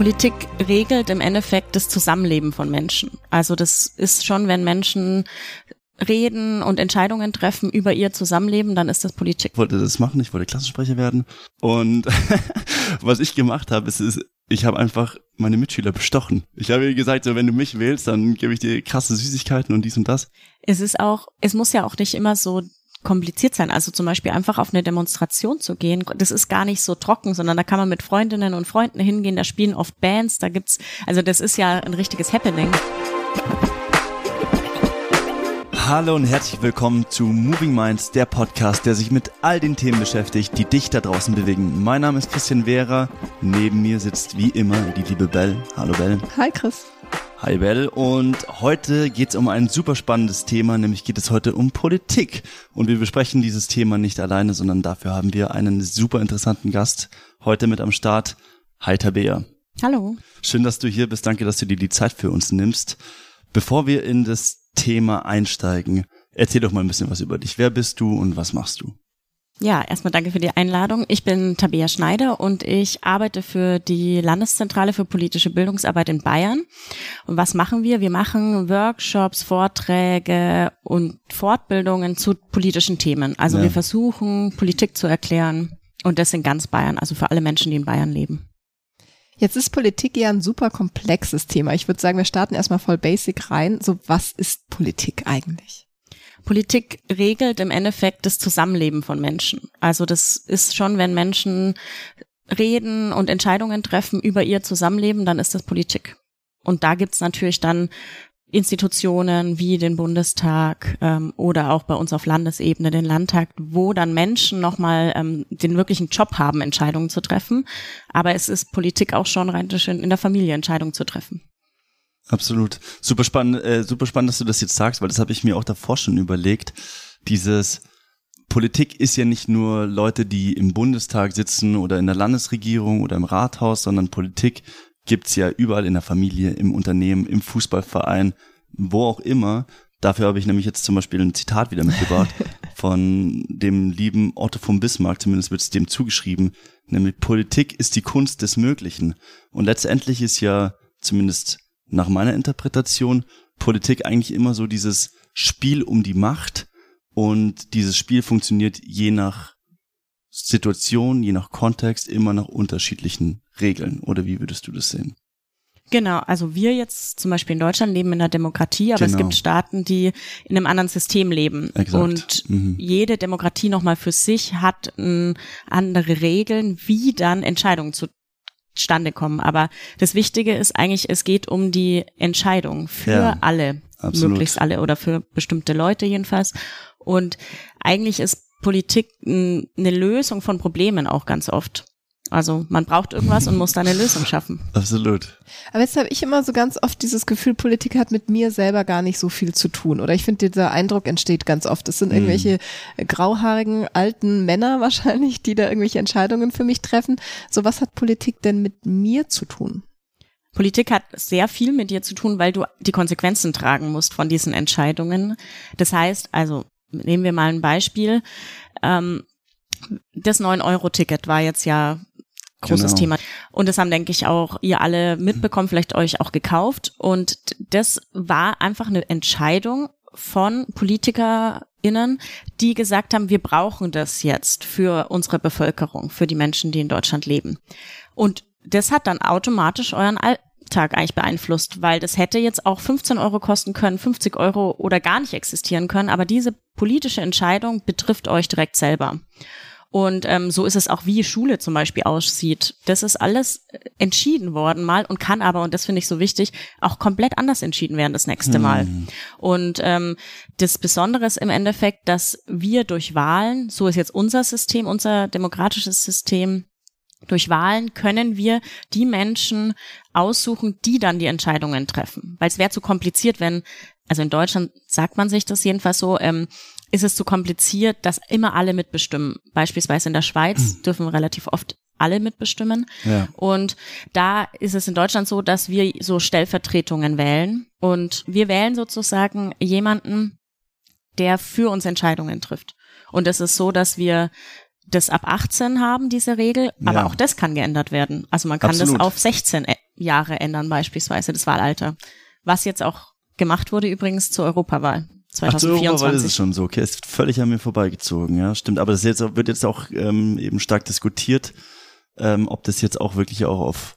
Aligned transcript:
Politik 0.00 0.32
regelt 0.66 1.10
im 1.10 1.20
Endeffekt 1.20 1.76
das 1.76 1.90
Zusammenleben 1.90 2.54
von 2.54 2.70
Menschen. 2.70 3.10
Also 3.28 3.54
das 3.54 3.84
ist 3.84 4.24
schon, 4.24 4.48
wenn 4.48 4.64
Menschen 4.64 5.24
reden 6.08 6.62
und 6.62 6.80
Entscheidungen 6.80 7.34
treffen 7.34 7.68
über 7.68 7.92
ihr 7.92 8.10
Zusammenleben, 8.10 8.74
dann 8.74 8.88
ist 8.88 9.04
das 9.04 9.12
Politik. 9.12 9.52
Ich 9.52 9.58
wollte 9.58 9.78
das 9.78 9.98
machen, 9.98 10.18
ich 10.18 10.32
wollte 10.32 10.46
Klassensprecher 10.46 10.96
werden. 10.96 11.26
Und 11.60 12.06
was 13.02 13.20
ich 13.20 13.34
gemacht 13.34 13.70
habe, 13.70 13.88
ist, 13.88 14.00
ist 14.00 14.24
ich 14.48 14.64
habe 14.64 14.78
einfach 14.78 15.16
meine 15.36 15.58
Mitschüler 15.58 15.92
bestochen. 15.92 16.44
Ich 16.56 16.70
habe 16.70 16.86
ihr 16.86 16.94
gesagt, 16.94 17.24
so 17.24 17.34
wenn 17.34 17.46
du 17.46 17.52
mich 17.52 17.78
wählst, 17.78 18.08
dann 18.08 18.32
gebe 18.36 18.54
ich 18.54 18.58
dir 18.58 18.80
krasse 18.80 19.14
Süßigkeiten 19.14 19.74
und 19.74 19.84
dies 19.84 19.98
und 19.98 20.08
das. 20.08 20.30
Es 20.62 20.80
ist 20.80 20.98
auch, 20.98 21.28
es 21.42 21.52
muss 21.52 21.74
ja 21.74 21.84
auch 21.84 21.98
nicht 21.98 22.14
immer 22.14 22.36
so 22.36 22.62
kompliziert 23.02 23.54
sein. 23.54 23.70
Also 23.70 23.90
zum 23.90 24.06
Beispiel 24.06 24.32
einfach 24.32 24.58
auf 24.58 24.72
eine 24.72 24.82
Demonstration 24.82 25.60
zu 25.60 25.76
gehen, 25.76 26.04
das 26.16 26.30
ist 26.30 26.48
gar 26.48 26.64
nicht 26.64 26.82
so 26.82 26.94
trocken, 26.94 27.34
sondern 27.34 27.56
da 27.56 27.64
kann 27.64 27.78
man 27.78 27.88
mit 27.88 28.02
Freundinnen 28.02 28.54
und 28.54 28.66
Freunden 28.66 29.00
hingehen, 29.00 29.36
da 29.36 29.44
spielen 29.44 29.74
oft 29.74 29.98
Bands, 30.00 30.38
da 30.38 30.48
gibt's, 30.48 30.78
also 31.06 31.22
das 31.22 31.40
ist 31.40 31.56
ja 31.56 31.78
ein 31.78 31.94
richtiges 31.94 32.32
Happening. 32.32 32.70
Hallo 35.90 36.14
und 36.14 36.24
herzlich 36.24 36.62
willkommen 36.62 37.04
zu 37.08 37.24
Moving 37.24 37.74
Minds, 37.74 38.12
der 38.12 38.24
Podcast, 38.24 38.86
der 38.86 38.94
sich 38.94 39.10
mit 39.10 39.32
all 39.42 39.58
den 39.58 39.74
Themen 39.74 39.98
beschäftigt, 39.98 40.56
die 40.56 40.64
dich 40.64 40.88
da 40.90 41.00
draußen 41.00 41.34
bewegen. 41.34 41.82
Mein 41.82 42.02
Name 42.02 42.18
ist 42.18 42.30
Christian 42.30 42.64
Wehrer, 42.64 43.08
neben 43.40 43.82
mir 43.82 43.98
sitzt 43.98 44.38
wie 44.38 44.50
immer 44.50 44.80
die 44.92 45.02
liebe 45.02 45.26
Bell. 45.26 45.56
Hallo 45.76 45.92
Bell. 45.94 46.20
Hi 46.36 46.50
Chris. 46.52 46.84
Hi 47.42 47.56
Bell 47.56 47.88
und 47.88 48.36
heute 48.60 49.08
geht 49.08 49.30
es 49.30 49.34
um 49.34 49.48
ein 49.48 49.70
super 49.70 49.96
spannendes 49.96 50.44
Thema, 50.44 50.76
nämlich 50.76 51.04
geht 51.04 51.16
es 51.16 51.30
heute 51.30 51.54
um 51.54 51.70
Politik. 51.70 52.42
Und 52.74 52.86
wir 52.86 52.98
besprechen 52.98 53.40
dieses 53.40 53.66
Thema 53.66 53.96
nicht 53.96 54.20
alleine, 54.20 54.52
sondern 54.52 54.82
dafür 54.82 55.14
haben 55.14 55.32
wir 55.32 55.54
einen 55.54 55.80
super 55.80 56.20
interessanten 56.20 56.70
Gast 56.70 57.08
heute 57.42 57.66
mit 57.66 57.80
am 57.80 57.92
Start. 57.92 58.36
Hi 58.80 58.98
Tabea. 58.98 59.46
Hallo. 59.80 60.16
Schön, 60.42 60.64
dass 60.64 60.80
du 60.80 60.88
hier 60.88 61.08
bist. 61.08 61.24
Danke, 61.24 61.46
dass 61.46 61.56
du 61.56 61.64
dir 61.64 61.78
die 61.78 61.88
Zeit 61.88 62.12
für 62.12 62.30
uns 62.30 62.52
nimmst. 62.52 62.98
Bevor 63.54 63.86
wir 63.86 64.04
in 64.04 64.24
das 64.24 64.70
Thema 64.74 65.24
einsteigen, 65.24 66.04
erzähl 66.32 66.60
doch 66.60 66.72
mal 66.72 66.80
ein 66.82 66.88
bisschen 66.88 67.08
was 67.08 67.22
über 67.22 67.38
dich. 67.38 67.56
Wer 67.56 67.70
bist 67.70 68.00
du 68.00 68.18
und 68.18 68.36
was 68.36 68.52
machst 68.52 68.82
du? 68.82 68.92
Ja, 69.62 69.82
erstmal 69.82 70.10
danke 70.10 70.30
für 70.30 70.38
die 70.38 70.56
Einladung. 70.56 71.04
Ich 71.08 71.22
bin 71.22 71.54
Tabea 71.58 71.86
Schneider 71.86 72.40
und 72.40 72.62
ich 72.62 73.04
arbeite 73.04 73.42
für 73.42 73.78
die 73.78 74.22
Landeszentrale 74.22 74.94
für 74.94 75.04
politische 75.04 75.50
Bildungsarbeit 75.50 76.08
in 76.08 76.22
Bayern. 76.22 76.64
Und 77.26 77.36
was 77.36 77.52
machen 77.52 77.82
wir? 77.82 78.00
Wir 78.00 78.08
machen 78.08 78.70
Workshops, 78.70 79.42
Vorträge 79.42 80.72
und 80.82 81.18
Fortbildungen 81.28 82.16
zu 82.16 82.34
politischen 82.34 82.96
Themen. 82.96 83.38
Also 83.38 83.58
ja. 83.58 83.64
wir 83.64 83.70
versuchen, 83.70 84.56
Politik 84.56 84.96
zu 84.96 85.06
erklären 85.06 85.76
und 86.04 86.18
das 86.18 86.32
in 86.32 86.42
ganz 86.42 86.66
Bayern, 86.66 86.96
also 86.96 87.14
für 87.14 87.30
alle 87.30 87.42
Menschen, 87.42 87.70
die 87.70 87.76
in 87.76 87.84
Bayern 87.84 88.12
leben. 88.12 88.48
Jetzt 89.36 89.56
ist 89.56 89.70
Politik 89.70 90.16
ja 90.16 90.30
ein 90.30 90.40
super 90.40 90.70
komplexes 90.70 91.46
Thema. 91.46 91.74
Ich 91.74 91.86
würde 91.86 92.00
sagen, 92.00 92.16
wir 92.16 92.24
starten 92.24 92.54
erstmal 92.54 92.78
voll 92.78 92.96
basic 92.96 93.50
rein. 93.50 93.78
So, 93.82 93.98
was 94.06 94.32
ist 94.32 94.70
Politik 94.70 95.24
eigentlich? 95.26 95.89
Politik 96.44 97.02
regelt 97.10 97.60
im 97.60 97.70
Endeffekt 97.70 98.26
das 98.26 98.38
Zusammenleben 98.38 99.02
von 99.02 99.20
Menschen. 99.20 99.70
Also 99.80 100.06
das 100.06 100.36
ist 100.36 100.76
schon, 100.76 100.98
wenn 100.98 101.14
Menschen 101.14 101.74
reden 102.58 103.12
und 103.12 103.30
Entscheidungen 103.30 103.82
treffen 103.82 104.20
über 104.20 104.42
ihr 104.42 104.62
Zusammenleben, 104.62 105.24
dann 105.24 105.38
ist 105.38 105.54
das 105.54 105.62
Politik. 105.62 106.16
Und 106.64 106.82
da 106.84 106.94
gibt's 106.94 107.20
natürlich 107.20 107.60
dann 107.60 107.88
Institutionen 108.52 109.58
wie 109.58 109.78
den 109.78 109.96
Bundestag 109.96 110.98
ähm, 111.00 111.32
oder 111.36 111.70
auch 111.70 111.84
bei 111.84 111.94
uns 111.94 112.12
auf 112.12 112.26
Landesebene 112.26 112.90
den 112.90 113.04
Landtag, 113.04 113.48
wo 113.58 113.92
dann 113.92 114.12
Menschen 114.12 114.60
nochmal 114.60 115.12
ähm, 115.14 115.46
den 115.50 115.76
wirklichen 115.76 116.08
Job 116.08 116.38
haben, 116.38 116.60
Entscheidungen 116.60 117.10
zu 117.10 117.20
treffen. 117.20 117.66
Aber 118.08 118.34
es 118.34 118.48
ist 118.48 118.72
Politik 118.72 119.14
auch 119.14 119.26
schon 119.26 119.50
rein 119.50 119.68
in 119.70 120.08
der 120.08 120.18
Familie 120.18 120.54
Entscheidungen 120.54 120.92
zu 120.92 121.04
treffen. 121.04 121.42
Absolut. 122.30 122.78
Super 123.00 123.24
spannend, 123.24 123.64
äh, 123.64 123.82
super 123.82 124.06
spannend, 124.06 124.28
dass 124.28 124.38
du 124.38 124.44
das 124.44 124.60
jetzt 124.60 124.76
sagst, 124.76 125.00
weil 125.00 125.08
das 125.08 125.18
habe 125.18 125.32
ich 125.32 125.42
mir 125.42 125.56
auch 125.56 125.64
davor 125.64 125.96
schon 125.96 126.16
überlegt. 126.16 126.72
Dieses 127.26 127.82
Politik 128.48 129.00
ist 129.00 129.16
ja 129.16 129.24
nicht 129.24 129.48
nur 129.48 129.86
Leute, 129.86 130.26
die 130.26 130.52
im 130.52 130.72
Bundestag 130.72 131.32
sitzen 131.32 131.76
oder 131.76 131.98
in 131.98 132.06
der 132.06 132.14
Landesregierung 132.14 133.02
oder 133.02 133.16
im 133.16 133.24
Rathaus, 133.24 133.82
sondern 133.82 134.08
Politik 134.08 134.62
gibt's 135.06 135.34
ja 135.36 135.50
überall 135.50 135.86
in 135.86 135.94
der 135.94 136.02
Familie, 136.02 136.50
im 136.50 136.72
Unternehmen, 136.72 137.26
im 137.26 137.42
Fußballverein, 137.42 138.34
wo 138.72 139.04
auch 139.04 139.20
immer. 139.20 139.66
Dafür 140.00 140.26
habe 140.26 140.38
ich 140.38 140.46
nämlich 140.46 140.66
jetzt 140.66 140.84
zum 140.84 140.94
Beispiel 140.94 141.20
ein 141.20 141.34
Zitat 141.34 141.70
wieder 141.72 141.84
mitgebracht 141.84 142.34
von 142.74 143.44
dem 143.48 143.90
lieben 143.90 144.32
Otto 144.36 144.58
von 144.58 144.80
Bismarck, 144.80 145.20
zumindest 145.20 145.50
wird 145.50 145.60
es 145.60 145.70
dem 145.70 145.88
zugeschrieben, 145.88 146.52
nämlich 146.86 147.18
Politik 147.18 147.78
ist 147.78 147.96
die 147.96 148.02
Kunst 148.02 148.42
des 148.42 148.56
Möglichen. 148.56 149.14
Und 149.50 149.64
letztendlich 149.64 150.22
ist 150.22 150.40
ja 150.40 150.74
zumindest 151.00 151.58
nach 151.90 152.08
meiner 152.08 152.34
Interpretation 152.34 153.24
Politik 153.58 154.06
eigentlich 154.06 154.32
immer 154.32 154.54
so 154.54 154.66
dieses 154.66 155.12
Spiel 155.34 155.82
um 155.82 156.02
die 156.02 156.14
Macht 156.14 156.68
und 157.14 157.74
dieses 157.74 157.96
Spiel 157.96 158.22
funktioniert 158.22 158.80
je 158.82 159.10
nach 159.10 159.54
Situation, 160.30 161.22
je 161.22 161.32
nach 161.32 161.50
Kontext 161.50 162.08
immer 162.08 162.32
nach 162.32 162.46
unterschiedlichen 162.46 163.42
Regeln. 163.60 164.00
Oder 164.00 164.26
wie 164.26 164.40
würdest 164.40 164.66
du 164.66 164.72
das 164.72 164.90
sehen? 164.90 165.16
Genau, 165.90 166.18
also 166.20 166.54
wir 166.54 166.72
jetzt 166.72 167.18
zum 167.18 167.32
Beispiel 167.32 167.54
in 167.54 167.60
Deutschland 167.60 167.92
leben 167.92 168.12
in 168.12 168.20
einer 168.20 168.28
Demokratie, 168.28 168.92
aber 168.92 169.04
genau. 169.04 169.10
es 169.10 169.16
gibt 169.16 169.34
Staaten, 169.34 169.84
die 169.84 170.12
in 170.44 170.56
einem 170.56 170.66
anderen 170.66 170.88
System 170.88 171.32
leben. 171.32 171.74
Exakt. 171.74 171.94
Und 171.94 172.48
mhm. 172.48 172.76
jede 172.78 173.18
Demokratie 173.18 173.68
nochmal 173.68 173.96
für 173.96 174.12
sich 174.12 174.54
hat 174.54 174.96
äh, 174.98 175.34
andere 175.68 176.20
Regeln, 176.20 176.78
wie 176.86 177.12
dann 177.12 177.42
Entscheidungen 177.42 177.92
zu 177.92 178.06
zustande 178.74 179.12
kommen. 179.12 179.40
Aber 179.40 179.68
das 179.98 180.14
Wichtige 180.14 180.54
ist 180.54 180.76
eigentlich, 180.76 181.08
es 181.10 181.24
geht 181.24 181.48
um 181.48 181.70
die 181.70 182.04
Entscheidung 182.16 182.88
für 182.88 183.10
ja, 183.10 183.38
alle, 183.40 183.82
absolut. 183.98 184.32
möglichst 184.32 184.60
alle 184.60 184.80
oder 184.80 184.96
für 184.96 185.20
bestimmte 185.20 185.72
Leute 185.72 186.06
jedenfalls. 186.06 186.54
Und 186.98 187.38
eigentlich 187.82 188.20
ist 188.20 188.46
Politik 188.62 189.08
eine 189.24 189.66
Lösung 189.76 190.42
von 190.42 190.58
Problemen 190.58 191.06
auch 191.06 191.26
ganz 191.26 191.48
oft. 191.48 191.86
Also 192.30 192.64
man 192.68 192.84
braucht 192.84 193.12
irgendwas 193.12 193.48
und 193.48 193.56
muss 193.56 193.72
da 193.72 193.80
eine 193.80 193.92
Lösung 193.92 194.24
schaffen. 194.24 194.60
Absolut. 194.72 195.38
Aber 195.72 195.80
jetzt 195.80 195.96
habe 195.96 196.08
ich 196.08 196.22
immer 196.22 196.44
so 196.44 196.52
ganz 196.52 196.78
oft 196.80 197.02
dieses 197.02 197.26
Gefühl, 197.26 197.54
Politik 197.54 197.96
hat 197.96 198.12
mit 198.12 198.30
mir 198.30 198.52
selber 198.52 198.84
gar 198.84 199.02
nicht 199.02 199.18
so 199.18 199.28
viel 199.28 199.52
zu 199.52 199.68
tun. 199.68 200.00
Oder 200.00 200.14
ich 200.14 200.24
finde, 200.24 200.48
dieser 200.48 200.70
Eindruck 200.70 201.08
entsteht 201.08 201.44
ganz 201.44 201.66
oft. 201.66 201.88
Es 201.88 201.98
sind 201.98 202.12
irgendwelche 202.12 202.58
mm. 202.96 203.06
grauhaarigen 203.08 203.88
alten 203.92 204.44
Männer 204.44 204.80
wahrscheinlich, 204.80 205.42
die 205.42 205.56
da 205.56 205.68
irgendwelche 205.68 205.98
Entscheidungen 205.98 206.52
für 206.52 206.64
mich 206.64 206.80
treffen. 206.80 207.16
So 207.50 207.64
was 207.64 207.80
hat 207.80 207.96
Politik 207.96 208.40
denn 208.42 208.62
mit 208.62 208.86
mir 208.86 209.28
zu 209.28 209.44
tun? 209.44 209.82
Politik 210.52 210.90
hat 210.90 211.04
sehr 211.14 211.48
viel 211.48 211.72
mit 211.72 211.90
dir 211.90 212.02
zu 212.02 212.14
tun, 212.14 212.38
weil 212.38 212.52
du 212.52 212.64
die 212.80 212.92
Konsequenzen 212.92 213.52
tragen 213.52 213.90
musst 213.90 214.14
von 214.14 214.28
diesen 214.28 214.52
Entscheidungen. 214.52 215.36
Das 215.76 215.92
heißt, 215.92 216.28
also 216.32 216.64
nehmen 216.90 217.24
wir 217.24 217.32
mal 217.32 217.48
ein 217.48 217.60
Beispiel. 217.60 218.22
Ähm, 218.82 219.24
das 220.12 220.40
9-Euro-Ticket 220.40 221.26
war 221.26 221.40
jetzt 221.40 221.64
ja 221.64 222.00
großes 222.60 222.94
genau. 222.94 222.98
Thema. 222.98 223.16
Und 223.52 223.68
das 223.68 223.78
haben, 223.78 223.90
denke 223.90 224.12
ich, 224.12 224.26
auch 224.26 224.58
ihr 224.60 224.80
alle 224.80 225.16
mitbekommen, 225.16 225.68
vielleicht 225.68 225.94
euch 225.94 226.20
auch 226.20 226.32
gekauft. 226.32 226.94
Und 226.98 227.38
das 227.58 228.00
war 228.12 228.60
einfach 228.60 228.88
eine 228.88 229.08
Entscheidung 229.08 229.88
von 230.12 230.66
PolitikerInnen, 230.74 232.20
die 232.60 232.74
gesagt 232.74 233.14
haben, 233.14 233.30
wir 233.30 233.38
brauchen 233.38 233.92
das 233.92 234.22
jetzt 234.22 234.64
für 234.64 235.06
unsere 235.08 235.38
Bevölkerung, 235.38 236.10
für 236.10 236.26
die 236.26 236.34
Menschen, 236.34 236.72
die 236.72 236.80
in 236.80 236.88
Deutschland 236.88 237.26
leben. 237.26 237.58
Und 238.14 238.44
das 238.64 238.90
hat 238.90 239.06
dann 239.06 239.22
automatisch 239.22 239.94
euren 239.94 240.18
Alltag 240.18 240.96
eigentlich 240.96 241.14
beeinflusst, 241.14 241.80
weil 241.80 242.00
das 242.00 242.18
hätte 242.18 242.38
jetzt 242.38 242.66
auch 242.66 242.80
15 242.80 243.18
Euro 243.18 243.40
kosten 243.40 243.72
können, 243.72 243.98
50 243.98 244.36
Euro 244.36 244.74
oder 244.76 245.00
gar 245.00 245.20
nicht 245.20 245.32
existieren 245.32 245.88
können, 245.88 246.10
aber 246.10 246.24
diese 246.24 246.52
politische 246.76 247.22
Entscheidung 247.22 247.82
betrifft 247.84 248.28
euch 248.28 248.48
direkt 248.48 248.76
selber. 248.76 249.20
Und 249.92 250.24
ähm, 250.28 250.52
so 250.52 250.66
ist 250.66 250.76
es 250.76 250.86
auch, 250.86 251.04
wie 251.04 251.24
Schule 251.24 251.58
zum 251.58 251.74
Beispiel 251.74 252.04
aussieht. 252.04 252.76
Das 252.84 253.02
ist 253.02 253.16
alles 253.16 253.66
äh, 253.68 253.78
entschieden 253.98 254.54
worden 254.54 254.84
mal 254.84 255.04
und 255.04 255.18
kann 255.18 255.42
aber, 255.42 255.62
und 255.62 255.74
das 255.74 255.84
finde 255.84 255.98
ich 255.98 256.06
so 256.06 256.20
wichtig, 256.20 256.52
auch 256.80 257.00
komplett 257.00 257.38
anders 257.38 257.62
entschieden 257.62 257.96
werden 257.96 258.12
das 258.12 258.28
nächste 258.28 258.60
Mal. 258.60 258.82
Hm. 258.82 259.08
Und 259.38 259.80
ähm, 259.82 260.16
das 260.58 260.78
Besondere 260.78 261.26
ist 261.26 261.38
im 261.38 261.50
Endeffekt, 261.50 262.08
dass 262.08 262.38
wir 262.46 262.84
durch 262.84 263.16
Wahlen, 263.16 263.68
so 263.68 263.88
ist 263.88 263.96
jetzt 263.96 264.14
unser 264.14 264.44
System, 264.44 264.86
unser 264.86 265.26
demokratisches 265.26 266.02
System, 266.04 266.66
durch 267.26 267.48
Wahlen 267.48 267.92
können 267.92 268.36
wir 268.36 268.60
die 268.94 269.04
Menschen 269.04 269.74
aussuchen, 270.12 270.78
die 270.84 270.98
dann 270.98 271.18
die 271.18 271.26
Entscheidungen 271.26 271.86
treffen. 271.86 272.36
Weil 272.38 272.48
es 272.48 272.58
wäre 272.58 272.70
zu 272.70 272.80
kompliziert, 272.80 273.40
wenn, 273.40 273.62
also 274.08 274.22
in 274.22 274.30
Deutschland 274.30 274.70
sagt 274.86 275.16
man 275.16 275.28
sich 275.28 275.44
das 275.44 275.62
jedenfalls 275.64 275.98
so, 275.98 276.18
ähm, 276.18 276.48
ist 276.90 277.04
es 277.04 277.14
zu 277.14 277.24
kompliziert, 277.24 277.98
dass 278.02 278.20
immer 278.28 278.54
alle 278.54 278.72
mitbestimmen. 278.72 279.36
Beispielsweise 279.52 280.08
in 280.08 280.12
der 280.12 280.22
Schweiz 280.22 280.58
mhm. 280.58 280.82
dürfen 280.82 281.08
relativ 281.08 281.46
oft 281.48 281.76
alle 281.98 282.18
mitbestimmen. 282.18 282.86
Ja. 283.04 283.28
Und 283.36 283.76
da 284.12 284.48
ist 284.58 284.74
es 284.74 284.88
in 284.88 284.94
Deutschland 284.94 285.28
so, 285.28 285.42
dass 285.42 285.68
wir 285.68 285.92
so 286.00 286.18
Stellvertretungen 286.18 287.18
wählen. 287.18 287.66
Und 287.78 288.24
wir 288.26 288.48
wählen 288.48 288.74
sozusagen 288.74 289.54
jemanden, 289.60 290.38
der 291.18 291.38
für 291.38 291.70
uns 291.70 291.84
Entscheidungen 291.84 292.40
trifft. 292.40 292.74
Und 293.12 293.28
es 293.28 293.40
ist 293.40 293.56
so, 293.56 293.70
dass 293.70 293.98
wir 293.98 294.30
das 294.86 295.10
ab 295.10 295.22
18 295.24 295.80
haben, 295.80 296.08
diese 296.08 296.36
Regel, 296.36 296.70
aber 296.84 297.00
ja. 297.00 297.06
auch 297.06 297.14
das 297.14 297.36
kann 297.36 297.54
geändert 297.54 297.92
werden. 297.92 298.26
Also 298.30 298.48
man 298.48 298.58
kann 298.58 298.70
Absolut. 298.70 298.94
das 298.94 299.00
auf 299.00 299.18
16 299.18 299.66
Jahre 299.94 300.40
ändern, 300.40 300.68
beispielsweise 300.68 301.32
das 301.32 301.46
Wahlalter. 301.46 301.96
Was 302.42 302.64
jetzt 302.64 302.82
auch 302.82 303.12
gemacht 303.36 303.72
wurde 303.72 303.88
übrigens 303.88 304.30
zur 304.30 304.46
Europawahl. 304.46 305.08
2024. 305.32 305.42
Ach, 305.54 305.58
zur 305.58 305.70
Europawahl 305.70 306.14
ist 306.14 306.24
es 306.24 306.34
schon 306.34 306.52
so. 306.52 306.64
Okay, 306.64 306.82
ist 306.82 307.06
völlig 307.06 307.40
an 307.40 307.48
mir 307.48 307.58
vorbeigezogen, 307.58 308.36
ja, 308.36 308.54
stimmt. 308.54 308.78
Aber 308.78 308.92
das 308.92 309.02
jetzt, 309.04 309.20
wird 309.36 309.48
jetzt 309.48 309.64
auch 309.64 309.90
ähm, 309.92 310.38
eben 310.38 310.60
stark 310.60 310.84
diskutiert, 310.84 311.52
ähm, 312.18 312.48
ob 312.48 312.64
das 312.64 312.80
jetzt 312.80 313.00
auch 313.00 313.16
wirklich 313.16 313.44
auch 313.44 313.60
auf 313.60 313.96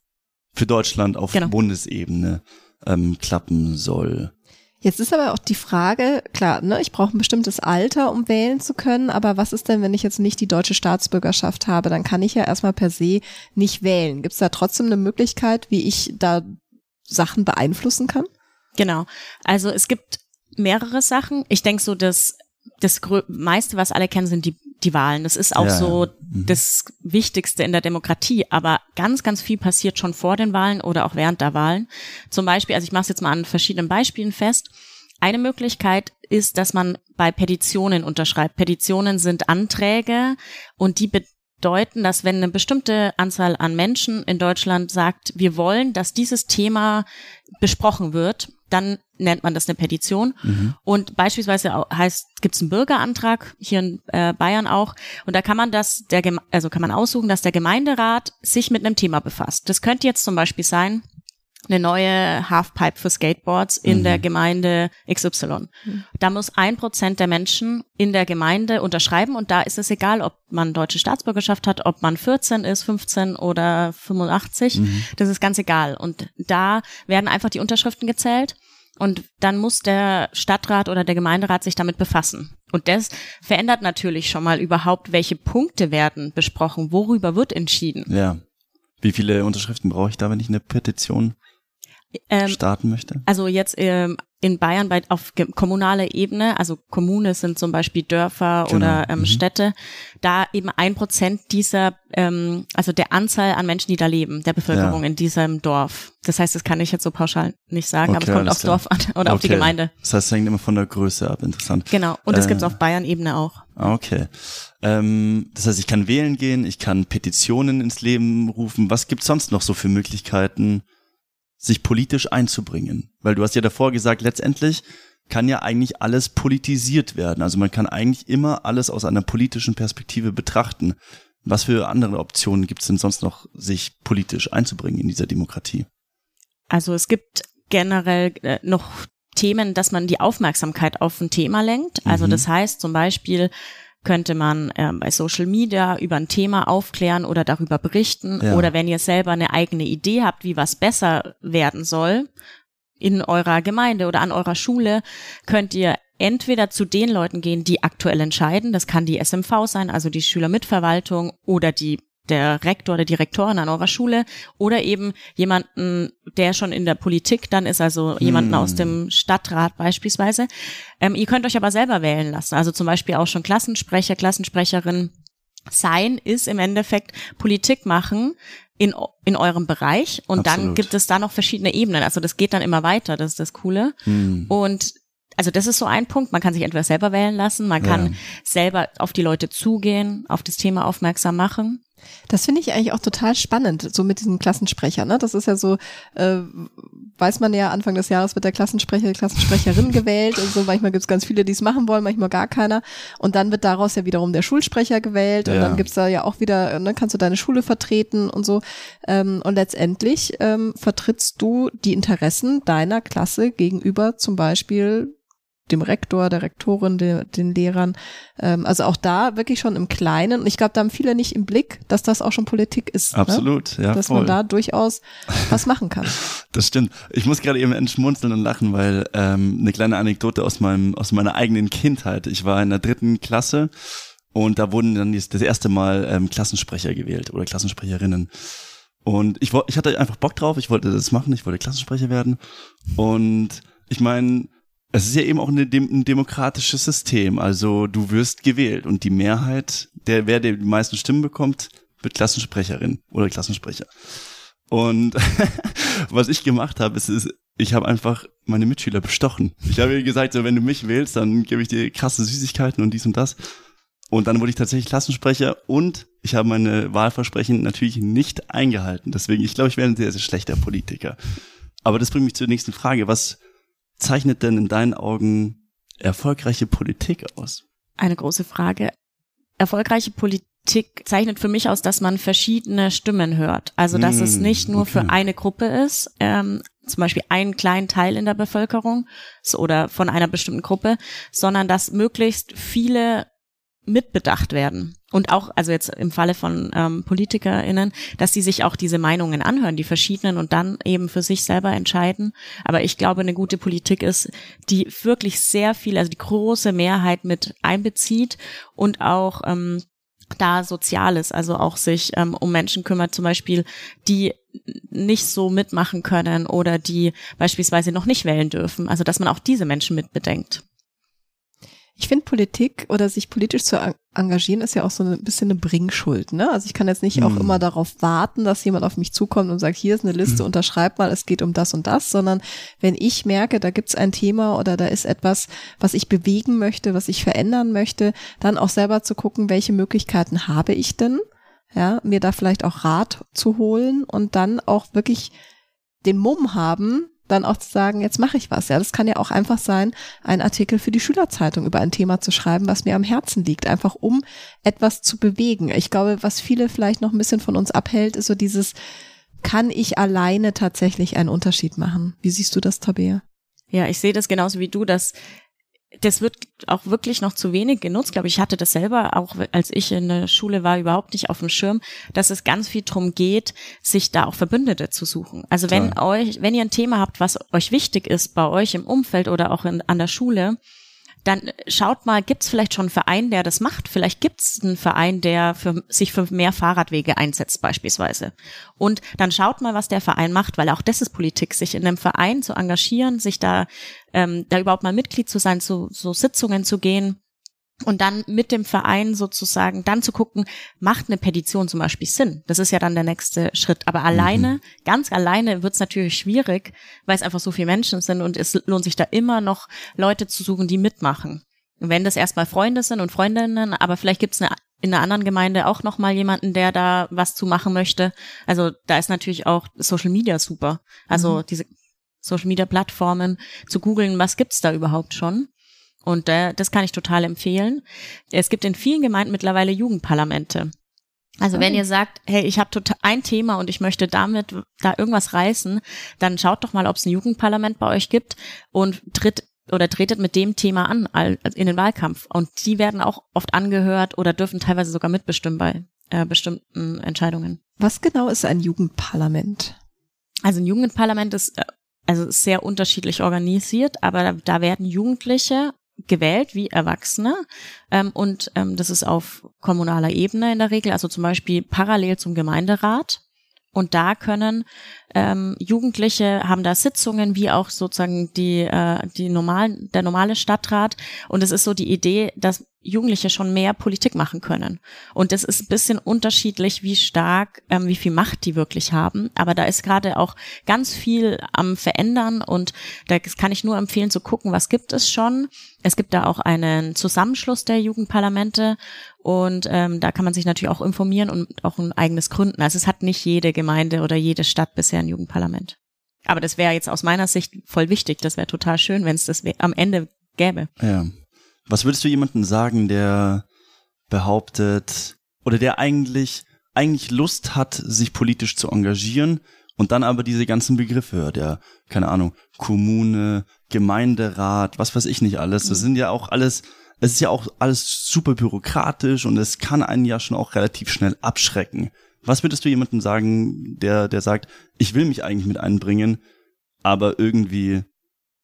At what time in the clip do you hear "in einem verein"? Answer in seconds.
391.76-392.44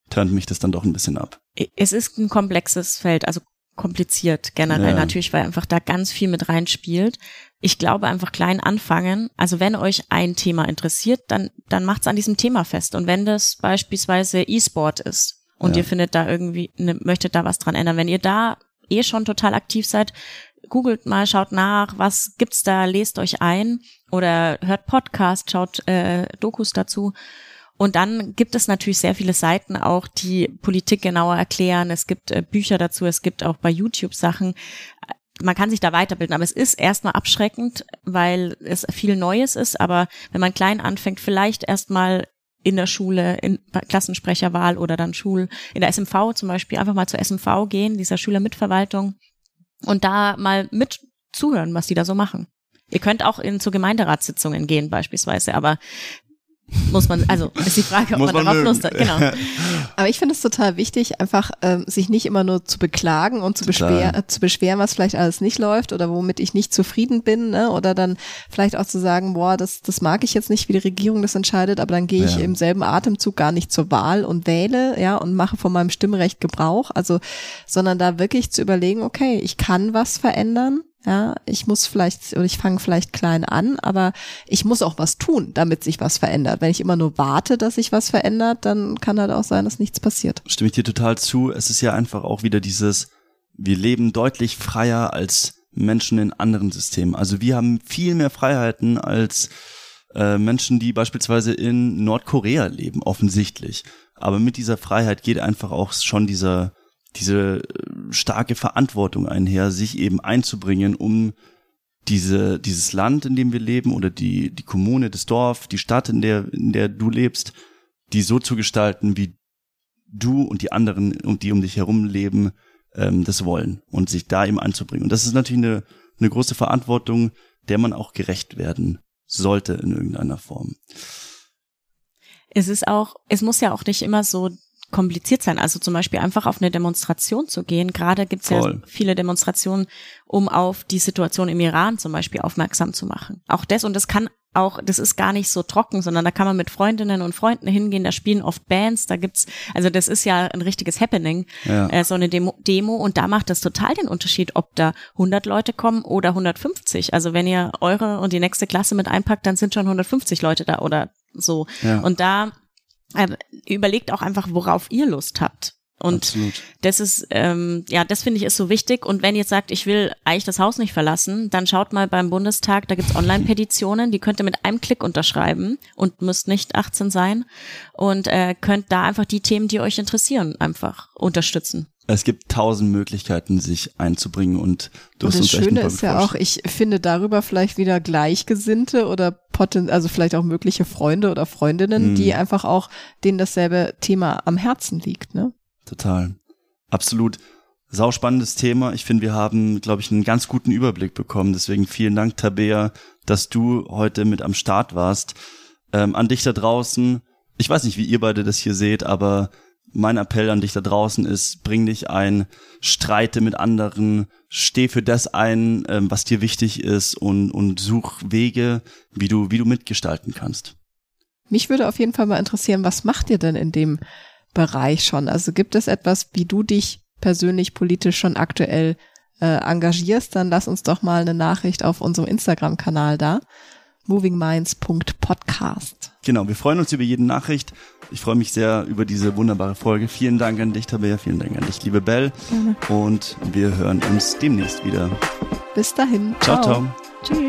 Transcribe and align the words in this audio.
turnt 0.10 0.32
mich 0.32 0.46
das 0.46 0.60
dann 0.60 0.72
doch 0.72 0.84
ein 0.84 0.94
bisschen 0.94 1.18
ab. 1.18 1.40
Es 1.76 1.94
ist 1.94 2.18
ein 2.18 2.30
komplexes 2.30 2.98
Feld, 2.98 3.28
also 3.28 3.42
kompliziert 3.76 4.56
generell 4.56 4.90
ja. 4.90 4.96
natürlich, 4.96 5.32
weil 5.32 5.46
einfach 5.46 5.66
da 5.66 5.80
ganz 5.80 6.12
viel 6.12 6.28
mit 6.28 6.50
reinspielt. 6.50 7.18
Ich 7.62 7.78
glaube 7.78 8.08
einfach 8.08 8.34
klein 8.34 8.60
anfangen. 8.60 9.30
Also 9.38 9.62
wenn 9.62 9.76
euch 9.76 10.04
ein 10.10 10.36
Thema 10.36 10.66
interessiert, 10.66 11.22
dann, 11.30 11.50
dann 11.70 11.86
macht's 11.86 12.08
an 12.08 12.18
diesem 12.18 12.36
Thema 12.36 12.66
fest. 12.66 12.94
Und 12.94 13.08
wenn 13.08 13.26
das 13.26 13.56
beispielsweise 13.56 14.42
E-Sport 14.42 15.00
ist 15.00 15.46
und 15.58 15.72
ja. 15.72 15.78
ihr 15.78 15.86
findet 15.86 16.14
da 16.14 16.28
irgendwie, 16.28 16.74
ne, 16.76 16.98
möchtet 17.00 17.36
da 17.36 17.46
was 17.46 17.58
dran 17.58 17.76
ändern, 17.76 17.96
wenn 17.96 18.10
ihr 18.10 18.20
da 18.20 18.58
eh 18.90 19.02
schon 19.02 19.24
total 19.24 19.54
aktiv 19.54 19.88
seid, 19.88 20.12
googelt 20.68 21.06
mal, 21.06 21.26
schaut 21.26 21.54
nach, 21.54 21.98
was 21.98 22.36
gibt's 22.38 22.64
da, 22.64 22.84
lest 22.84 23.18
euch 23.18 23.42
ein 23.42 23.80
oder 24.12 24.60
hört 24.62 24.88
Podcast, 24.88 25.52
schaut 25.52 25.88
äh, 25.88 26.28
Dokus 26.42 26.72
dazu 26.72 27.14
und 27.80 27.96
dann 27.96 28.36
gibt 28.36 28.56
es 28.56 28.68
natürlich 28.68 28.98
sehr 28.98 29.16
viele 29.16 29.32
Seiten 29.32 29.78
auch, 29.78 30.06
die 30.06 30.50
Politik 30.50 31.02
genauer 31.02 31.38
erklären. 31.38 31.92
Es 31.92 32.08
gibt 32.08 32.30
äh, 32.30 32.42
Bücher 32.42 32.78
dazu, 32.78 33.06
es 33.06 33.22
gibt 33.22 33.42
auch 33.42 33.56
bei 33.56 33.70
YouTube 33.70 34.14
Sachen. 34.14 34.54
Man 35.42 35.56
kann 35.56 35.70
sich 35.70 35.80
da 35.80 35.94
weiterbilden, 35.94 36.34
aber 36.34 36.44
es 36.44 36.52
ist 36.52 36.74
erstmal 36.74 37.14
abschreckend, 37.14 37.86
weil 38.04 38.58
es 38.60 38.86
viel 38.92 39.16
Neues 39.16 39.56
ist. 39.56 39.80
Aber 39.80 40.10
wenn 40.34 40.42
man 40.42 40.54
klein 40.54 40.82
anfängt, 40.82 41.22
vielleicht 41.22 41.64
erstmal 41.70 42.28
in 42.64 42.76
der 42.76 42.86
Schule, 42.86 43.38
in 43.38 43.60
Klassensprecherwahl 43.88 44.78
oder 44.78 44.98
dann 44.98 45.14
Schul, 45.14 45.48
in 45.74 45.80
der 45.80 45.90
SMV 45.90 46.34
zum 46.36 46.50
Beispiel, 46.50 46.80
einfach 46.80 46.94
mal 46.94 47.08
zur 47.08 47.24
SMV 47.24 47.70
gehen, 47.70 47.98
dieser 47.98 48.18
Schülermitverwaltung 48.18 49.16
und 49.86 50.04
da 50.04 50.36
mal 50.36 50.68
mit 50.72 51.00
zuhören, 51.32 51.74
was 51.74 51.88
die 51.88 51.96
da 51.96 52.04
so 52.04 52.14
machen. 52.14 52.48
Ihr 52.90 53.00
könnt 53.00 53.24
auch 53.24 53.40
in 53.40 53.62
zu 53.62 53.72
Gemeinderatssitzungen 53.72 54.68
gehen 54.68 54.90
beispielsweise, 54.90 55.54
aber 55.54 55.80
muss 56.92 57.10
man, 57.10 57.26
also 57.28 57.52
ist 57.66 57.78
die 57.78 57.82
Frage, 57.84 58.14
ob 58.16 58.20
man, 58.22 58.34
man 58.34 58.46
darauf 58.46 58.54
mögen. 58.56 58.66
Lust 58.68 58.84
hat. 58.84 58.94
Genau. 58.98 59.18
Aber 59.96 60.10
ich 60.10 60.20
finde 60.20 60.34
es 60.34 60.42
total 60.42 60.78
wichtig, 60.78 61.20
einfach 61.20 61.52
ähm, 61.62 61.84
sich 61.88 62.10
nicht 62.10 62.26
immer 62.26 62.44
nur 62.44 62.64
zu 62.66 62.80
beklagen 62.80 63.42
und 63.42 63.58
zu, 63.58 63.66
beschwer, 63.66 64.16
äh, 64.16 64.24
zu 64.28 64.40
beschweren, 64.40 64.80
was 64.80 64.94
vielleicht 64.94 65.16
alles 65.16 65.42
nicht 65.42 65.60
läuft 65.60 65.94
oder 65.94 66.10
womit 66.10 66.40
ich 66.40 66.54
nicht 66.54 66.74
zufrieden 66.74 67.22
bin, 67.24 67.50
ne? 67.52 67.70
oder 67.70 67.94
dann 67.94 68.18
vielleicht 68.50 68.76
auch 68.76 68.86
zu 68.86 69.00
sagen, 69.00 69.34
boah, 69.34 69.58
das, 69.58 69.82
das 69.82 70.02
mag 70.02 70.24
ich 70.24 70.34
jetzt 70.34 70.50
nicht, 70.50 70.70
wie 70.70 70.74
die 70.74 70.80
Regierung 70.80 71.22
das 71.22 71.36
entscheidet, 71.36 71.80
aber 71.80 71.94
dann 71.96 72.08
gehe 72.08 72.26
ich 72.26 72.36
Ja. 72.38 72.42
im 72.42 72.56
selben 72.56 72.84
Atemzug 72.84 73.36
gar 73.36 73.52
nicht 73.52 73.72
zur 73.72 73.90
Wahl 73.92 74.24
und 74.24 74.48
wähle, 74.48 75.00
ja, 75.00 75.16
und 75.18 75.34
mache 75.36 75.58
von 75.58 75.72
meinem 75.72 75.90
Stimmrecht 75.90 76.40
Gebrauch, 76.42 76.92
also, 76.94 77.20
sondern 77.66 77.98
da 78.00 78.20
wirklich 78.20 78.52
zu 78.52 78.62
überlegen, 78.62 79.02
okay, 79.02 79.40
ich 79.44 79.58
kann 79.58 79.94
was 79.94 80.18
verändern, 80.18 80.82
ja, 81.06 81.36
ich 81.46 81.66
muss 81.66 81.88
vielleicht, 81.88 82.34
oder 82.34 82.44
ich 82.44 82.58
fange 82.58 82.80
vielleicht 82.80 83.14
klein 83.14 83.46
an, 83.46 83.80
aber 83.80 84.12
ich 84.46 84.66
muss 84.66 84.82
auch 84.82 84.98
was 84.98 85.18
tun, 85.18 85.52
damit 85.54 85.84
sich 85.84 86.00
was 86.00 86.18
verändert. 86.18 86.60
Wenn 86.60 86.72
ich 86.72 86.82
immer 86.82 86.98
nur 86.98 87.18
warte, 87.18 87.58
dass 87.58 87.76
sich 87.76 87.92
was 87.92 88.10
verändert, 88.10 88.66
dann 88.66 89.00
kann 89.00 89.20
halt 89.20 89.32
auch 89.32 89.46
sein, 89.46 89.64
dass 89.64 89.80
nichts 89.80 90.00
passiert. 90.00 90.42
Stimme 90.46 90.68
ich 90.68 90.74
dir 90.74 90.84
total 90.84 91.18
zu. 91.18 91.52
Es 91.52 91.70
ist 91.70 91.80
ja 91.82 91.94
einfach 91.94 92.24
auch 92.26 92.44
wieder 92.44 92.60
dieses, 92.60 93.10
wir 93.54 93.78
leben 93.78 94.12
deutlich 94.12 94.58
freier 94.58 95.14
als 95.14 95.60
Menschen 95.72 96.20
in 96.20 96.34
anderen 96.34 96.72
Systemen. 96.72 97.16
Also 97.16 97.40
wir 97.40 97.56
haben 97.56 97.80
viel 97.86 98.16
mehr 98.16 98.30
Freiheiten 98.30 98.98
als 98.98 99.50
äh, 100.16 100.38
Menschen, 100.38 100.80
die 100.80 100.92
beispielsweise 100.92 101.54
in 101.54 102.04
Nordkorea 102.04 102.68
leben, 102.68 103.04
offensichtlich. 103.04 103.84
Aber 104.16 104.40
mit 104.40 104.58
dieser 104.58 104.78
Freiheit 104.78 105.24
geht 105.24 105.40
einfach 105.40 105.72
auch 105.72 105.94
schon 105.94 106.28
dieser, 106.28 106.74
diese 107.16 107.60
äh, 107.60 107.64
starke 108.10 108.56
Verantwortung 108.56 109.28
einher, 109.28 109.72
sich 109.72 109.98
eben 109.98 110.20
einzubringen, 110.20 110.96
um 110.96 111.34
diese, 112.08 112.60
dieses 112.60 112.94
Land, 112.94 113.26
in 113.26 113.36
dem 113.36 113.54
wir 113.54 113.60
leben, 113.60 113.94
oder 113.94 114.10
die, 114.10 114.54
die 114.54 114.64
Kommune, 114.64 115.10
das 115.10 115.26
Dorf, 115.26 115.68
die 115.68 115.78
Stadt, 115.78 116.10
in 116.10 116.22
der, 116.22 116.52
in 116.54 116.72
der 116.72 116.90
du 116.90 117.10
lebst, 117.10 117.54
die 118.14 118.22
so 118.22 118.40
zu 118.40 118.56
gestalten, 118.56 119.18
wie 119.18 119.38
du 120.08 120.42
und 120.42 120.62
die 120.62 120.72
anderen, 120.72 121.20
und 121.22 121.44
die 121.44 121.52
um 121.52 121.62
dich 121.62 121.78
herum 121.78 122.06
leben, 122.06 122.52
ähm, 122.96 123.24
das 123.24 123.46
wollen 123.46 123.82
und 123.92 124.10
sich 124.10 124.28
da 124.28 124.46
eben 124.46 124.60
anzubringen. 124.60 125.04
Und 125.04 125.12
das 125.12 125.26
ist 125.26 125.34
natürlich 125.34 125.64
eine, 125.64 125.84
eine 126.20 126.30
große 126.30 126.56
Verantwortung, 126.56 127.32
der 127.68 127.78
man 127.78 127.94
auch 127.94 128.14
gerecht 128.14 128.58
werden 128.58 129.00
sollte 129.26 129.74
in 129.74 129.92
irgendeiner 129.92 130.38
Form. 130.38 130.76
Es 132.50 132.68
ist 132.68 132.88
auch, 132.88 133.16
es 133.28 133.44
muss 133.44 133.62
ja 133.62 133.72
auch 133.72 133.86
nicht 133.86 134.02
immer 134.02 134.24
so 134.24 134.50
kompliziert 134.92 135.44
sein. 135.44 135.60
Also 135.60 135.80
zum 135.80 135.94
Beispiel 135.94 136.20
einfach 136.20 136.46
auf 136.46 136.62
eine 136.62 136.72
Demonstration 136.72 137.48
zu 137.48 137.64
gehen. 137.64 137.92
Gerade 137.94 138.26
gibt 138.26 138.44
es 138.44 138.50
ja 138.50 138.74
viele 138.86 139.16
Demonstrationen, 139.16 139.88
um 140.26 140.50
auf 140.50 140.84
die 140.84 141.00
Situation 141.00 141.50
im 141.50 141.60
Iran 141.60 141.98
zum 141.98 142.12
Beispiel 142.12 142.42
aufmerksam 142.42 142.94
zu 142.94 143.06
machen. 143.06 143.42
Auch 143.48 143.66
das 143.66 143.84
und 143.84 143.94
das 143.94 144.08
kann 144.08 144.30
auch, 144.56 144.80
das 144.84 144.98
ist 144.98 145.16
gar 145.16 145.32
nicht 145.32 145.48
so 145.48 145.62
trocken, 145.62 146.02
sondern 146.02 146.26
da 146.26 146.32
kann 146.32 146.48
man 146.48 146.58
mit 146.58 146.72
Freundinnen 146.72 147.22
und 147.22 147.36
Freunden 147.36 147.68
hingehen, 147.68 148.04
da 148.04 148.12
spielen 148.12 148.42
oft 148.42 148.66
Bands, 148.66 149.06
da 149.06 149.16
gibt's, 149.16 149.46
also 149.76 149.92
das 149.92 150.08
ist 150.08 150.24
ja 150.26 150.46
ein 150.48 150.64
richtiges 150.64 151.00
Happening, 151.00 151.46
Ja. 151.66 151.88
äh, 151.90 152.04
so 152.04 152.16
eine 152.16 152.30
Demo, 152.30 152.56
Demo 152.60 152.96
und 152.96 153.18
da 153.18 153.28
macht 153.28 153.52
das 153.52 153.62
total 153.62 153.94
den 153.94 154.08
Unterschied, 154.08 154.56
ob 154.56 154.76
da 154.76 154.94
100 155.14 155.46
Leute 155.46 155.72
kommen 155.72 156.02
oder 156.02 156.30
150. 156.30 157.14
Also 157.14 157.34
wenn 157.34 157.46
ihr 157.46 157.72
eure 157.80 158.20
und 158.22 158.34
die 158.34 158.40
nächste 158.40 158.66
Klasse 158.66 158.96
mit 158.96 159.08
einpackt, 159.08 159.46
dann 159.46 159.56
sind 159.56 159.76
schon 159.76 159.86
150 159.86 160.42
Leute 160.42 160.66
da 160.66 160.80
oder 160.80 161.12
so. 161.34 161.68
Ja. 161.84 162.00
Und 162.00 162.20
da 162.20 162.52
überlegt 163.66 164.12
auch 164.12 164.22
einfach, 164.22 164.48
worauf 164.52 164.88
ihr 164.90 165.06
Lust 165.06 165.42
habt. 165.42 165.76
Und 166.02 166.24
Absolut. 166.24 166.54
das 166.82 167.02
ist, 167.02 167.28
ähm, 167.30 167.84
ja, 167.90 168.06
das 168.06 168.24
finde 168.24 168.38
ich 168.38 168.46
ist 168.46 168.56
so 168.56 168.70
wichtig. 168.70 169.06
Und 169.06 169.22
wenn 169.22 169.36
ihr 169.36 169.40
jetzt 169.40 169.50
sagt, 169.50 169.70
ich 169.70 169.86
will 169.86 170.14
eigentlich 170.24 170.46
das 170.46 170.60
Haus 170.60 170.78
nicht 170.78 170.94
verlassen, 170.94 171.50
dann 171.50 171.68
schaut 171.68 171.92
mal 171.92 172.08
beim 172.08 172.30
Bundestag, 172.30 172.88
da 172.88 172.96
gibt's 172.96 173.16
Online-Petitionen, 173.16 174.12
die 174.12 174.20
könnt 174.20 174.40
ihr 174.40 174.46
mit 174.46 174.64
einem 174.64 174.80
Klick 174.80 175.04
unterschreiben 175.04 175.78
und 175.96 176.22
müsst 176.22 176.48
nicht 176.48 176.76
18 176.76 177.12
sein 177.12 177.44
und 177.94 178.28
äh, 178.28 178.56
könnt 178.60 178.92
da 178.94 179.04
einfach 179.04 179.26
die 179.26 179.42
Themen, 179.42 179.68
die 179.68 179.82
euch 179.82 179.98
interessieren, 179.98 180.56
einfach 180.60 181.10
unterstützen. 181.16 181.88
Es 182.12 182.24
gibt 182.24 182.50
tausend 182.50 182.92
Möglichkeiten, 182.92 183.60
sich 183.60 183.92
einzubringen 184.00 184.58
und 184.58 184.90
du 185.20 185.28
Und 185.28 185.34
hast 185.34 185.40
das 185.40 185.54
uns 185.54 185.56
ein 185.56 185.64
Schöne 185.64 185.82
ist 185.82 186.02
ja 186.02 186.18
auch, 186.20 186.34
ich 186.34 186.64
finde 186.66 187.00
darüber 187.00 187.44
vielleicht 187.44 187.78
wieder 187.78 188.00
Gleichgesinnte 188.00 189.06
oder 189.06 189.32
poten 189.32 189.92
also 189.92 190.08
vielleicht 190.08 190.34
auch 190.34 190.44
mögliche 190.44 190.86
Freunde 190.86 191.30
oder 191.30 191.46
Freundinnen, 191.46 192.12
Mhm. 192.12 192.16
die 192.16 192.34
einfach 192.34 192.66
auch 192.66 192.90
denen 193.24 193.38
dasselbe 193.38 193.94
Thema 194.02 194.42
am 194.46 194.58
Herzen 194.58 195.00
liegt, 195.00 195.36
ne? 195.36 195.54
Total. 195.86 196.34
Absolut. 196.90 197.38
Sauspannendes 197.92 198.56
Thema. 198.56 198.94
Ich 198.94 199.06
finde, 199.06 199.22
wir 199.22 199.34
haben, 199.34 199.80
glaube 199.80 200.02
ich, 200.02 200.12
einen 200.12 200.24
ganz 200.24 200.48
guten 200.48 200.72
Überblick 200.72 201.14
bekommen. 201.14 201.54
Deswegen 201.54 201.86
vielen 201.86 202.16
Dank, 202.16 202.38
Tabea, 202.38 202.92
dass 203.28 203.50
du 203.50 203.86
heute 203.88 204.26
mit 204.26 204.42
am 204.42 204.56
Start 204.56 204.96
warst. 204.96 205.36
Ähm, 205.94 206.16
an 206.16 206.28
dich 206.28 206.42
da 206.42 206.54
draußen. 206.54 207.22
Ich 207.60 207.70
weiß 207.70 207.84
nicht, 207.84 207.98
wie 207.98 208.06
ihr 208.06 208.20
beide 208.20 208.44
das 208.44 208.58
hier 208.58 208.74
seht, 208.74 209.04
aber 209.04 209.50
mein 209.94 210.18
Appell 210.18 210.50
an 210.50 210.62
dich 210.62 210.74
da 210.74 210.82
draußen 210.82 211.26
ist, 211.26 211.64
bring 211.64 211.86
dich 211.86 212.10
ein, 212.10 212.46
streite 212.82 213.42
mit 213.42 213.60
anderen, 213.60 214.28
steh 214.48 214.88
für 214.88 215.02
das 215.02 215.28
ein, 215.28 215.84
ähm, 215.90 216.10
was 216.12 216.24
dir 216.24 216.42
wichtig 216.42 216.84
ist 216.84 217.16
und, 217.16 217.52
und 217.52 217.80
such 217.80 218.22
Wege, 218.26 218.82
wie 219.12 219.28
du, 219.28 219.52
wie 219.52 219.58
du 219.58 219.66
mitgestalten 219.66 220.34
kannst. 220.34 220.76
Mich 221.50 221.70
würde 221.70 221.88
auf 221.88 222.00
jeden 222.00 222.14
Fall 222.14 222.28
mal 222.28 222.38
interessieren, 222.38 222.84
was 222.84 223.04
macht 223.04 223.30
ihr 223.30 223.40
denn 223.40 223.56
in 223.56 223.72
dem 223.72 224.00
Bereich 224.54 225.04
schon? 225.04 225.28
Also 225.28 225.52
gibt 225.52 225.76
es 225.76 225.88
etwas, 225.88 226.30
wie 226.34 226.46
du 226.46 226.64
dich 226.64 227.02
persönlich 227.22 227.74
politisch 227.74 228.18
schon 228.18 228.38
aktuell 228.38 228.96
äh, 229.42 229.58
engagierst? 229.58 230.36
Dann 230.36 230.50
lass 230.50 230.68
uns 230.68 230.84
doch 230.84 231.02
mal 231.02 231.22
eine 231.22 231.34
Nachricht 231.34 231.84
auf 231.84 232.02
unserem 232.02 232.28
Instagram-Kanal 232.28 233.18
da. 233.18 233.40
movingminds.podcast. 234.10 236.12
Genau, 236.26 236.48
wir 236.48 236.56
freuen 236.56 236.80
uns 236.80 236.92
über 236.92 237.04
jede 237.04 237.24
Nachricht. 237.24 237.74
Ich 238.12 238.22
freue 238.22 238.36
mich 238.36 238.52
sehr 238.52 238.86
über 238.88 239.06
diese 239.06 239.38
wunderbare 239.38 239.76
Folge. 239.76 240.08
Vielen 240.08 240.38
Dank 240.38 240.60
an 240.60 240.74
dich, 240.74 240.88
Tabea. 240.88 241.18
Vielen 241.18 241.40
Dank 241.40 241.58
an 241.58 241.66
dich, 241.66 241.84
liebe 241.84 242.02
Bell. 242.02 242.32
Und 242.90 243.38
wir 243.54 243.78
hören 243.78 244.02
uns 244.12 244.38
demnächst 244.38 244.84
wieder. 244.84 245.10
Bis 245.76 245.94
dahin. 245.94 246.36
ciao. 246.42 246.62
ciao. 246.62 247.49